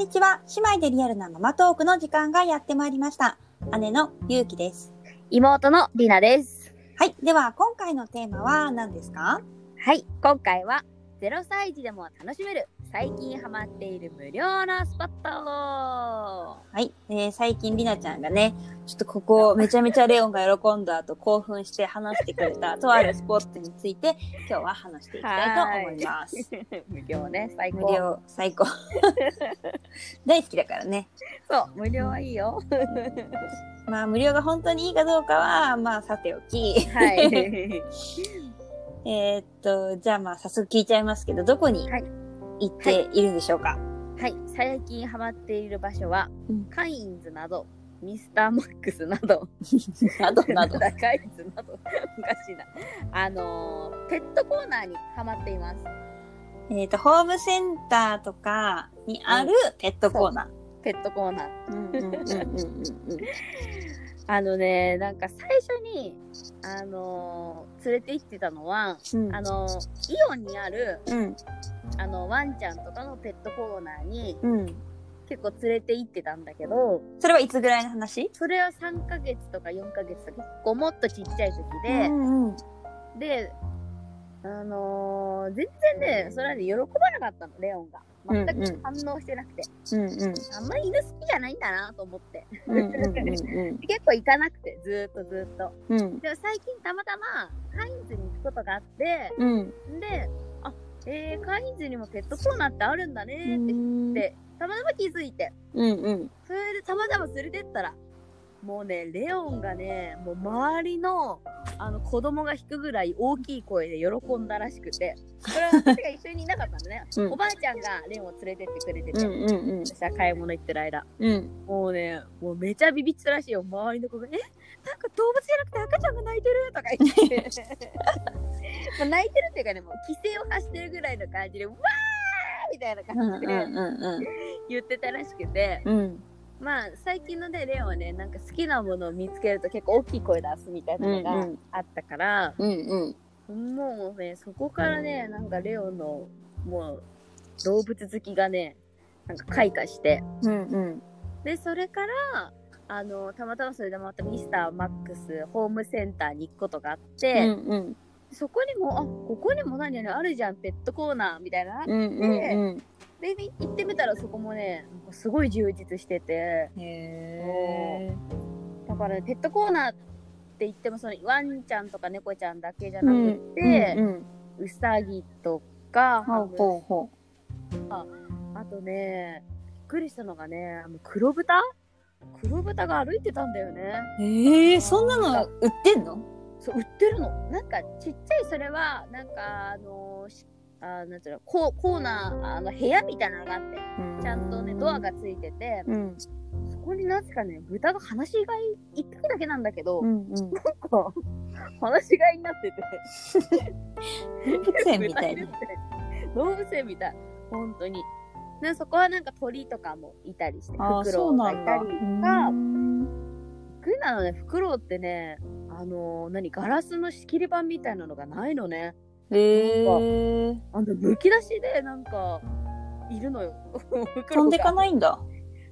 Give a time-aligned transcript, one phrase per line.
[0.00, 0.40] にちは。
[0.56, 3.36] 姉妹でリアルなママトークの時間がやってまいりました。
[3.78, 4.94] 姉のゆうきです。
[5.28, 6.74] 妹のりなです。
[6.96, 7.14] はい。
[7.22, 9.42] では、今回のテーマは何ですか？
[9.78, 10.86] はい、今回は
[11.20, 16.92] 0歳児でも楽しめる最近ハマっている無料なスポットはい。
[17.08, 18.52] えー最近りなちゃんがね、
[18.84, 24.16] ちょっとここめちゃめちゃレオンが喜んだと興奮して話してくれたとあるスポットについて
[24.48, 26.50] 今日は話していきたいと思います。
[26.90, 27.78] 無料ね、最高。
[27.78, 28.64] 無料、最高。
[30.26, 31.08] 大好きだからね。
[31.48, 32.60] そう、無料はいいよ。
[33.86, 36.80] まあ、無料が本当にいいかどうかは、まあ、さておき。
[36.88, 37.82] はい。
[39.04, 42.19] えーっと、じゃあまあ、早速聞いちゃいますけど、どこにはい
[42.60, 43.78] 行っているんでしょうか、
[44.20, 47.66] はい、最近ハマっている場所は、うんカインズなど、
[48.02, 49.48] ミスターマックスなど、
[50.20, 50.78] などなど。
[50.78, 52.64] だカインズなど、おかしいな。
[53.12, 55.84] あのーペットコーナーにハマっています。
[56.70, 60.48] えーっと、ホームセンターとかにあるペットコーナ
[60.82, 61.66] ペットコーナー。
[61.68, 61.72] ー。
[61.72, 63.20] うんうんうんうんうん
[64.26, 66.16] あのね、なんか最初に、
[66.62, 69.34] あのー連れて行ってたのは、うん。
[69.34, 71.36] あのーイオンにある、うん。
[72.00, 74.66] あの、ワンちゃんとかのペットコーナーにうん。
[75.28, 78.28] 結構連れて行ってたんだけど、それはいつぐらいの話？
[78.32, 82.56] それは3ヶ月とか4ヶ月とか、結構もっとちっちゃい時で、うんうん。
[83.20, 83.52] で、
[84.42, 85.66] あのー全
[86.00, 88.00] 然ね、それはね、喜ばなかったの、レオンが。
[88.28, 89.62] 全く反応してなくて。
[89.92, 90.34] うんうん。
[90.52, 92.46] あんまり犬好きじゃないんだなと思って。
[92.66, 95.72] 結構行かなくて、ずーっとずーっと。
[95.88, 96.00] うん。
[96.00, 96.18] うん。
[96.20, 99.70] でも最近たまたまカインズに行くことがあって、うん。
[100.00, 100.49] で、あ、
[101.06, 106.30] えー、カインズにもペットコーナーってあるんだねって言って、たまたま気づいて、うんうん。
[106.46, 107.94] それでたまたま連れてったら、
[108.62, 111.40] もうね、レオンがね、もう周りの
[111.78, 117.04] あの子供が引くぐらい大きい声で喜んだらしくて、それは私が一緒にいなかったんだね。
[117.16, 119.86] うんおばあちゃんがレオンを連れてってくれてて、うんうんうん。
[119.86, 121.06] 私は買い物行ってる間。
[121.18, 121.64] うん。
[121.66, 123.62] もうね、もうめちゃビビってたらしいよ。
[123.62, 124.30] 周りの子が、え？
[124.84, 127.50] なんか動物じゃなくて赤ちゃんが泣いてるとか言って。
[129.04, 131.76] 泣いてるっていうかね、もう規制を発してるぐらいの感じで、わー
[132.72, 134.24] みたいなうん感じでうんうん
[134.68, 135.98] 言ってたらしくて、うん。
[135.98, 136.22] うん。
[136.60, 143.14] まあ最近のね、レオンはね、なんか好きなものを見つけると結構大きい声出すみたいなのがあったから、うん
[143.48, 143.74] うん。
[143.74, 146.28] もうね、そこからね、なんかレオンの
[146.66, 147.02] もう
[147.64, 148.76] 動物好きがね、
[149.26, 151.02] なんか開花して、うんうん。
[151.44, 152.02] で、それか
[152.34, 152.52] ら、
[152.92, 157.96] あの、たまたまそれでまたミスターマックスホームセンターに行くことがあっうて、んうん。
[158.32, 161.84] そこにも、あ、ここにも何々あるじゃん、ペットコーナーみたいな。
[161.86, 162.82] うんうんうん。
[163.20, 168.12] で、行ってみたらそこもね、すごい充実してて、へ
[168.88, 169.94] だからね、ペットコーナーっ
[170.58, 173.04] て言っても、そのワンちゃんとか猫ちゃんだけじゃー。
[173.04, 174.24] なうんくて、うん。
[174.58, 175.62] うさぎと
[175.92, 177.08] か、ほうほうほ
[177.88, 181.54] あとね、びっくりしたのがね、あの黒豚
[182.42, 184.00] 黒豚が歩いてたんだよね。
[184.18, 184.22] う。
[184.22, 186.18] ええ、そんなの売ってんの？
[186.58, 187.28] そう、売ってるの。
[187.50, 190.26] なんか、ちっちゃい、それは、なんか、あの
[190.82, 193.76] あーなんていうの、コーコーナー、あの、部屋みたいなのがあって、
[194.22, 196.14] ちゃんとね、ドアがついてて、うん。
[196.18, 200.34] そこになぜかね、豚が放し飼い、一匹だけなんだけど、うんうん。
[200.34, 201.12] なんか、
[201.80, 202.82] 放し飼いになってて。
[204.50, 205.46] 動物園みたいな
[206.34, 207.16] 動物園みたい。
[207.50, 208.02] 本当に。
[208.60, 211.12] で、そこはなんか鳥とかもいたりして、フク。
[211.12, 211.86] ロウがいたりと
[212.22, 212.50] か、
[213.80, 215.38] くりなのね、フクロウってね、
[215.70, 218.94] あのー何、ガラスの仕切り板みたいなのがないのね。
[219.30, 220.60] へえ。
[220.72, 222.40] あの、むき出しで、なんか、
[223.10, 223.54] いるのよ。
[224.30, 225.18] 飛んでかいないんだ。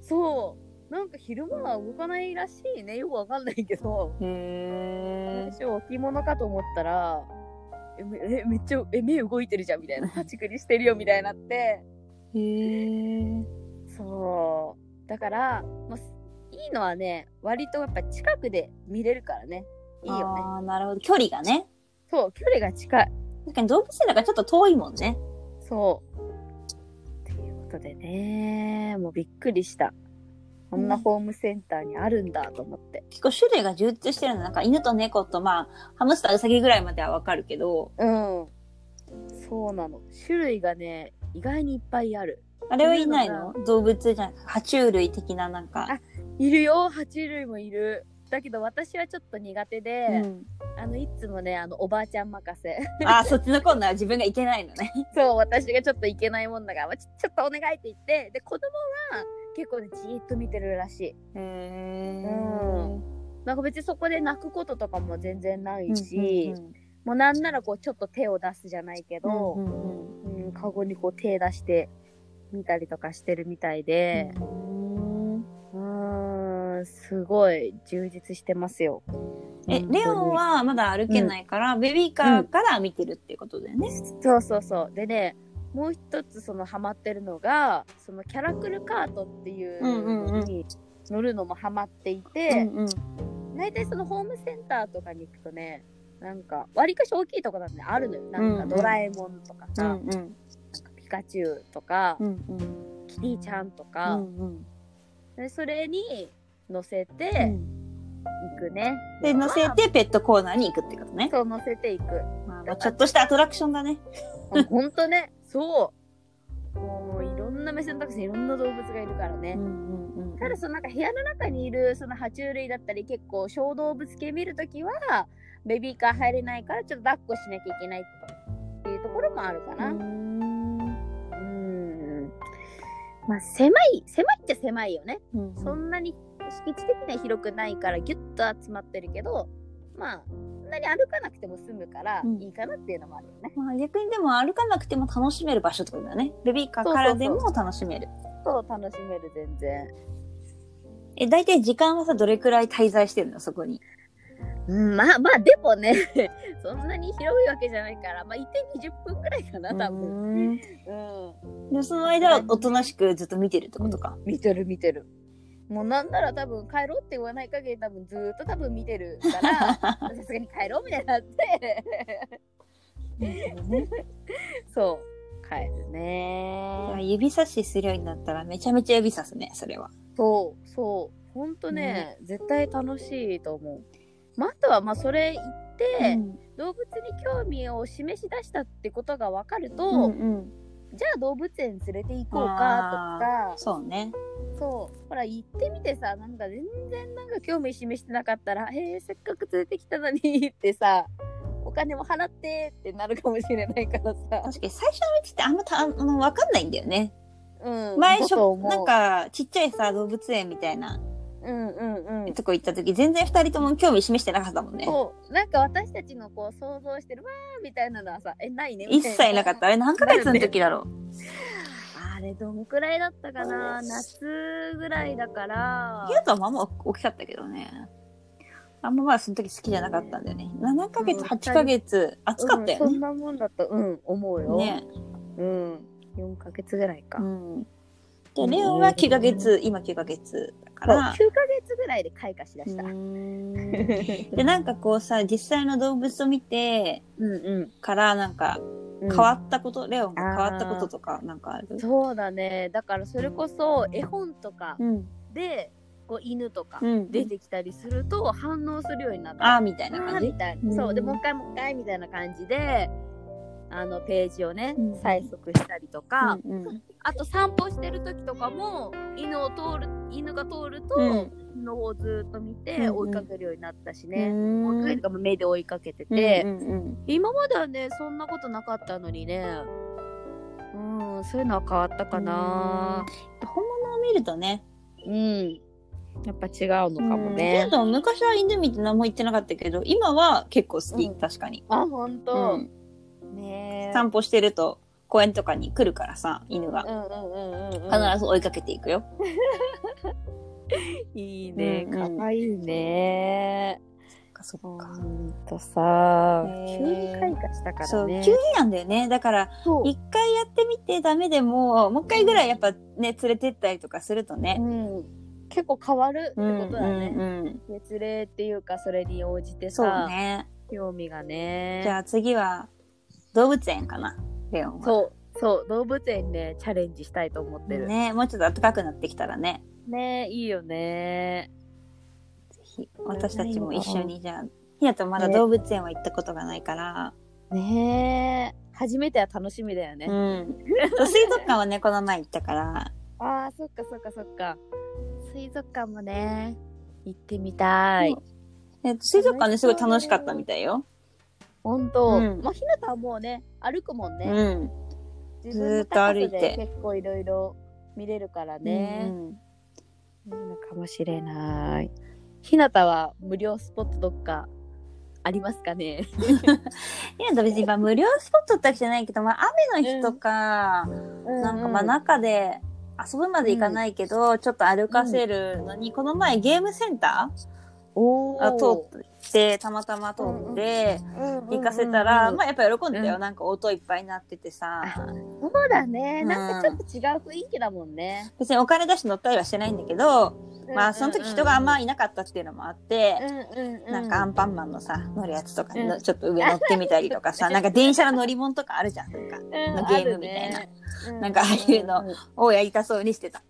[0.01, 0.57] そ
[0.89, 0.93] う。
[0.93, 2.97] なんか昼間は動かないらしいね。
[2.97, 4.15] よくわかんないけど。
[4.19, 5.51] へえ。
[5.51, 7.23] 私は置物かと思ったら、
[7.99, 10.07] え、めえめっちゃ、え、目動いてるじゃんみたいな。
[10.07, 11.83] 立ちくりしてるよみたいになって。
[12.33, 13.45] へえ。
[13.97, 15.09] そう。
[15.09, 15.99] だから、まあ、
[16.51, 19.65] いいのはね、割とやっぱ近くで見れるからね。
[20.03, 20.41] いいよね。
[20.41, 20.99] ああ、なるほど。
[20.99, 21.67] 距離がね。
[22.09, 23.11] そう、距離が近い。
[23.45, 25.17] 確かに動物園だからちょっと遠いもんね。
[25.67, 27.25] そう。
[27.25, 29.93] ということでね、もうびっくりした。
[30.69, 33.03] こんなホームセンターにあるんだと思って。
[33.09, 34.41] 結構種類が充実してるの。
[34.41, 38.47] なんか犬と猫とまあ、ハムスター、ウサギぐらいまではわかるけど、うん。
[39.47, 40.01] そうなの。
[40.25, 42.43] 種類がね、意外にいっぱいある。
[42.69, 43.53] あれはいないの？
[43.65, 45.87] 動物じゃな爬虫類的ななんか。
[45.89, 45.99] あ
[46.37, 48.05] いるよ、爬虫類もいる。
[48.29, 50.45] だけど私はちょっと苦手で、うん、
[50.77, 52.77] あの、いつもね、あの、おばあちゃん任せ。
[53.03, 54.91] あ、そっちのコーナーは自分がいけないのね。
[55.15, 58.67] そう、私がちょっといけないもんだから、まあちちょっとお願いって言って、で、子供
[59.17, 59.25] は
[59.55, 61.03] 結構ね、じーっと見てるらしい。
[61.05, 62.23] へえ。
[62.23, 62.75] う
[63.05, 66.53] んなんか別にそこで泣くこととかも全然ないうんし、
[67.09, 71.89] もうなんならこうちょっと手を出すじゃないけど、うんうんうんうん、カゴにこう手出して
[72.51, 75.35] 見たりとかしてるみたいで、うん。
[75.37, 79.01] うーん、すごい充実してますよ。
[79.67, 83.89] え、レオンはまだ歩けないから、ベビーカーから見てるってことだよね。
[84.21, 84.93] そうそうそう。
[84.93, 85.35] でね、
[85.73, 90.63] もう一つそのハマってるのが、そのキャラクルカートっていうのに
[91.09, 93.57] 乗るのもハマっていて、うんうん。
[93.57, 95.83] 大体そのホームセンターとかに行くとね、
[96.19, 98.23] なんか、わりかし大きいとこなんであるのよ。
[98.31, 100.27] なんかドラえもんとかさ、うんうんなん
[100.83, 104.65] かピカチュウとか、うんうんキティちゃんとうか、んうん
[105.35, 106.31] でそれに
[106.69, 107.61] 乗せうてん
[108.59, 108.97] 行くね。
[109.21, 111.29] で、乗せてペットコーナーに行くってことね。
[111.31, 112.03] そう乗せていく。
[112.45, 113.97] まあまあちょっとしたアトラクションだね。
[114.69, 115.93] ほんとね、そ
[116.75, 116.79] う。
[116.79, 119.53] もういろんな目線高さいろんな動物がいるからね。
[119.57, 125.27] うんうんうんただそのなんか部屋の中にいるその爬虫類だったり結構小動物系見るときは
[125.69, 128.03] ベビーカー入れないからちょっと抱っこしなきゃいけないっ
[128.83, 129.91] ていうところもあるかな。
[129.91, 130.79] うん。
[133.27, 135.19] まあ狭い、狭いっちゃ狭いよね。
[135.35, 136.15] うんそんなに
[136.65, 139.47] 敷地的には広くないからギュッと集まってるけど、
[139.95, 143.51] まあ、そんなに歩かなくても済むからうんいいかなっていうのもあるよね。
[143.55, 146.33] まあ逆にでも歩かなくても楽しめる場所ってことだよね。
[146.43, 148.07] ベビーカーからでも楽しめる。
[148.43, 149.87] そう、楽しめる全然。
[151.17, 153.79] え、大体時間はさ、どれくらい滞在してるのそこに？
[154.67, 155.93] うん、まあまあ、でもね、
[156.61, 160.01] そんなに広いわけじゃないから、まあ、いて20分くらいかな、多分。
[160.01, 160.61] うん
[161.69, 161.73] うん。
[161.73, 164.17] でその間はおとなしくずっと見てるってことか。
[164.25, 165.07] 見てる見てる。
[165.69, 171.83] もうなんなら多分帰ろうって言わない限り多分ずーっと多分見てるから、 さすがに帰ろうみたいになって、
[174.73, 176.95] そう、帰るね。
[177.01, 179.91] 指差しするようになったらめちゃめちゃ指差すね、それは。
[180.17, 181.33] そう、そう。
[181.33, 183.83] ほんとね、絶対楽しいと思う。
[184.39, 186.39] まあ、あとはまあそれ言って、うん。
[186.57, 190.51] 動物に興味を示し出したってことが分かると、うんうん。
[190.93, 194.11] じゃあ動物園連れて行こうかとかそうね。
[194.57, 195.07] そう。
[195.07, 201.05] ほら行ってみてさなんか全然なんか興味示してなかったら「へえせっかく連れてきたのに」ってさ
[201.63, 207.13] お金も払ってってなるかもしれないからさ、確かに最初のうちってあんまたあのわかんないんだよね。
[207.63, 210.99] うん、前しょ、なんかちっちゃいさ、動物園みたいな
[211.43, 214.85] うんうんうんとこ行った時、全然二人とも興味示してなかったもんね。
[214.85, 219.67] そうなんか私たちのこう想像してるわーみたいなのはさえないね一切なかった。
[219.67, 220.87] あれ何ヶ月の時だろう。
[222.15, 227.71] あれどんくらいだったかな夏ぐらいだからヒヤトはまあまあ大きかったけどね。
[228.81, 230.49] あんままあその時好きじゃなかったんだよね。
[230.59, 232.85] 7ヶ月、うん8ヶ月、暑かったよね。
[232.85, 234.83] うんそんなもんだとうん思うよね。
[235.37, 235.79] うん
[236.17, 237.67] 4ヶ月ぐらいか、うん。
[238.47, 241.47] で、レオンは9ヶ月、今9ヶ月だかそう9らヶ。
[241.61, 242.83] 月ぐらいで開花しだした、
[244.35, 248.57] で、なんかこうさ、実際の動物を見てうんからなんか
[249.01, 249.09] うん。
[249.09, 251.79] 変わったこと、レオンが変わったこととかなんかある？
[251.79, 252.69] そうだね。
[252.69, 255.05] だからそれこそ絵本とかうん。
[255.33, 255.71] で
[256.07, 257.11] こう犬とかうん。
[257.11, 259.45] 出てきたりすると反応するようになった。
[259.45, 260.27] ああ、みたいな感じ？
[260.27, 260.33] み。
[260.37, 260.75] たいうんな。
[260.83, 260.93] そう。
[260.93, 262.89] でもう一回もう一回みたいな感じで
[263.71, 264.93] あのページをねうん。
[264.93, 266.81] 催促したりとか、うんうん。
[267.03, 271.31] あと散歩してる時とかも犬を通る犬が通ると、うん。
[271.55, 272.97] 犬の方をずっと見うんてうん。
[272.97, 274.65] 追いかけるようになったしうね、ん。
[274.67, 276.97] 追いかけるかも目で追いかけてて、うんうんうん。
[277.07, 279.45] 今まではねそんなことなかったのにね。
[280.73, 280.85] う
[281.21, 283.05] んそういうのは変わったかな。
[283.45, 284.63] 本物を見るとね。
[285.05, 285.59] うん。
[286.25, 287.35] やっぱ違うのかもうん。
[287.35, 291.19] ねけ、ど昔は犬見て何も言ってなかったけど、今は結構好き、うん。
[291.19, 291.63] 確かに。
[291.69, 292.69] あほんと、うん
[293.35, 299.03] ねえ散歩してると公園とかに来るからさ、犬が必ず追いかけていくよ。
[301.15, 303.81] いいねうんうんかわいいね
[304.41, 304.87] そっほか。
[304.87, 309.09] んとさ急に開花したかそう、らね急になんだよね。
[309.09, 309.49] だから、
[309.83, 314.55] 一回やってみてダメでも、もう一回ぐらいやっぱね、連れてったりとかするとね。
[314.59, 315.05] うん、
[315.49, 317.11] 結構変わるってうんことだね。
[317.13, 320.47] うんうん月齢っていうかそれに応じてそうさ、ね。
[320.71, 321.81] 興味がね。
[321.83, 322.69] じゃあ次は、
[323.39, 324.17] 動物園かな、
[324.51, 324.85] レオンは。
[324.85, 327.87] そうそう動物園ねチャレンジしたいと思ってる。
[327.87, 329.61] ねね、もうちょっと暖かくなってきたらね、
[330.29, 331.49] いいよね。
[332.51, 334.43] ぜひ、私たちも一緒にじゃあ、
[334.79, 337.13] ひなとまだ動物園は行ったことがないから、
[337.51, 340.05] ねえ初めては楽しみだよね。
[340.05, 340.57] うん。
[341.05, 344.57] 水族館はね、 この前行ったから、ああそっかそっかそっか。
[345.33, 346.57] 水族館もね
[347.05, 348.17] 行ってみたい。
[348.83, 350.85] えっと、水族館ね、すごい楽しかったみたいよ。
[351.63, 354.25] ほんと、うんまあひなたはもうね歩くもんね。
[355.43, 355.51] うん。
[355.51, 357.55] ずーっと歩いて結構いろいろ
[357.95, 359.07] 見れるからね。
[359.09, 359.39] うん
[360.27, 361.91] いいのかもしれない。
[362.41, 364.47] ひなたは無料スポットどっか
[365.23, 366.01] ありますかね？
[367.17, 370.87] いや、別にまあ無料スポットってわけじゃないけど、まあ雨の日とか、
[371.25, 372.61] なんかまあ中で
[373.11, 377.31] 遊ぶまで行かないけど、ちょっと歩かせるのに、この前ゲームセンタ
[377.95, 378.65] おーあ通
[378.99, 380.99] って、たまたま通って、
[381.49, 383.15] 行かせたら、まあやっぱ喜んでたよ。
[383.15, 384.83] うんなんか音いっぱいになっててさ。
[384.95, 386.21] そうだね。
[386.23, 388.31] うんなんかちょっと違う雰囲気だもんね。
[388.39, 390.33] 別にお金出して乗ったりはしてないんだけど、
[390.75, 399.11] まあその時人があんまいなかったっていうのもあって、うんうんうん、なんかアンパンマンのさ、乗るやつとかにのうんちょっと上乗ってみたりとかさ、なんか電車の乗り物とかあるじゃん。
[399.11, 400.69] なんか、うんのゲームみたいなね
[401.21, 402.03] なんかああいうの
[402.35, 403.41] をやりたそうにしてた。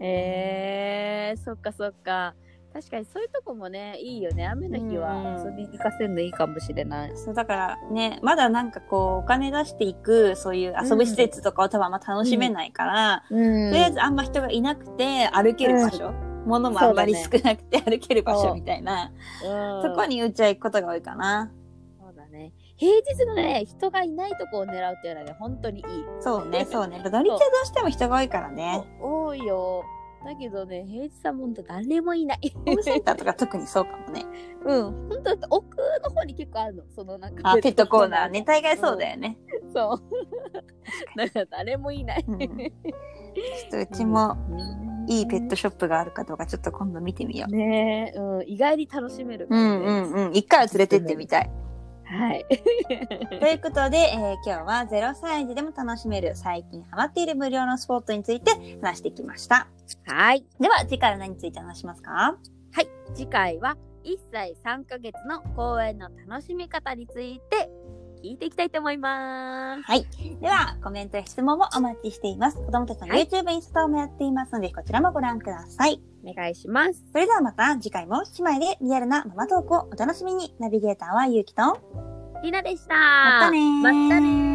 [0.00, 2.34] えー、そっかそっか。
[2.72, 4.46] 確かにそういうとこもね、いいよね。
[4.46, 7.16] 雨の日は遊びに行かせるのいいかもしれない。
[7.16, 16.12] そう、だからね、まだなんかこう、お金出していく、そういう遊ぶ施設とかを多分あんま楽しめないから、うんとりあえずあんま人がいなくて歩ける場所、
[16.46, 19.10] 物もあんまり少なくて歩ける場所みたいな、
[19.44, 21.50] うんそこにうちは行くことが多いかな。
[22.00, 22.52] そうだね。
[22.76, 25.84] 平日のね、人がいないとこを狙うっていうのはね、本当にいい。
[26.20, 27.00] そうね、そうね。
[27.02, 28.84] 土日はどうしても人が多いからね。
[29.00, 29.84] お多いよ。
[30.24, 32.52] だけどね、平日は本当誰もいない。
[32.54, 34.26] ホームセンターとか特にそうかもね。
[34.64, 35.08] うん。
[35.08, 36.82] 本当奥の方に結構あるの。
[36.94, 37.50] そのなんか。
[37.50, 38.42] あ、ペットコーナーね。
[38.42, 39.38] 大概そうだよね。
[39.74, 40.02] そう。
[41.16, 42.24] だから誰もいない。
[42.26, 44.36] うんちょっとうちも
[45.06, 47.52] いいペットショップがあるかどうかちょっと今度見てみよう。
[47.52, 50.32] ねえ、うん、意外に楽しめるかうんうんうん。
[50.34, 51.50] 一回は連れてってみたい。
[52.10, 52.44] はい。
[53.40, 58.50] ということで、えー今日は0歳児でも楽しめる最近ハマっている無料のスポットについて
[58.82, 59.68] 話してきました。
[60.06, 60.44] はい。
[60.58, 62.10] では次回は何について話しますか？
[62.10, 62.36] は
[62.82, 62.88] い。
[63.14, 67.70] 次回は1歳3ヶ月の公園の楽しみ方について
[68.22, 69.82] 聞いていきたいと思います。
[69.82, 70.06] はい。
[70.40, 72.58] ではコメントや質問もお待ちしています。
[72.58, 76.00] 子供たちのはい YouTube、インスタもやっていますので、こちらもご覧ください。
[76.24, 77.04] お願いします。
[77.12, 80.54] それではまた次回も姉妹でリアルなママトークをお楽しみに。
[80.58, 81.62] ナビゲーターはゆうきと、
[82.42, 82.94] りなでした。
[82.94, 84.49] またねーまたね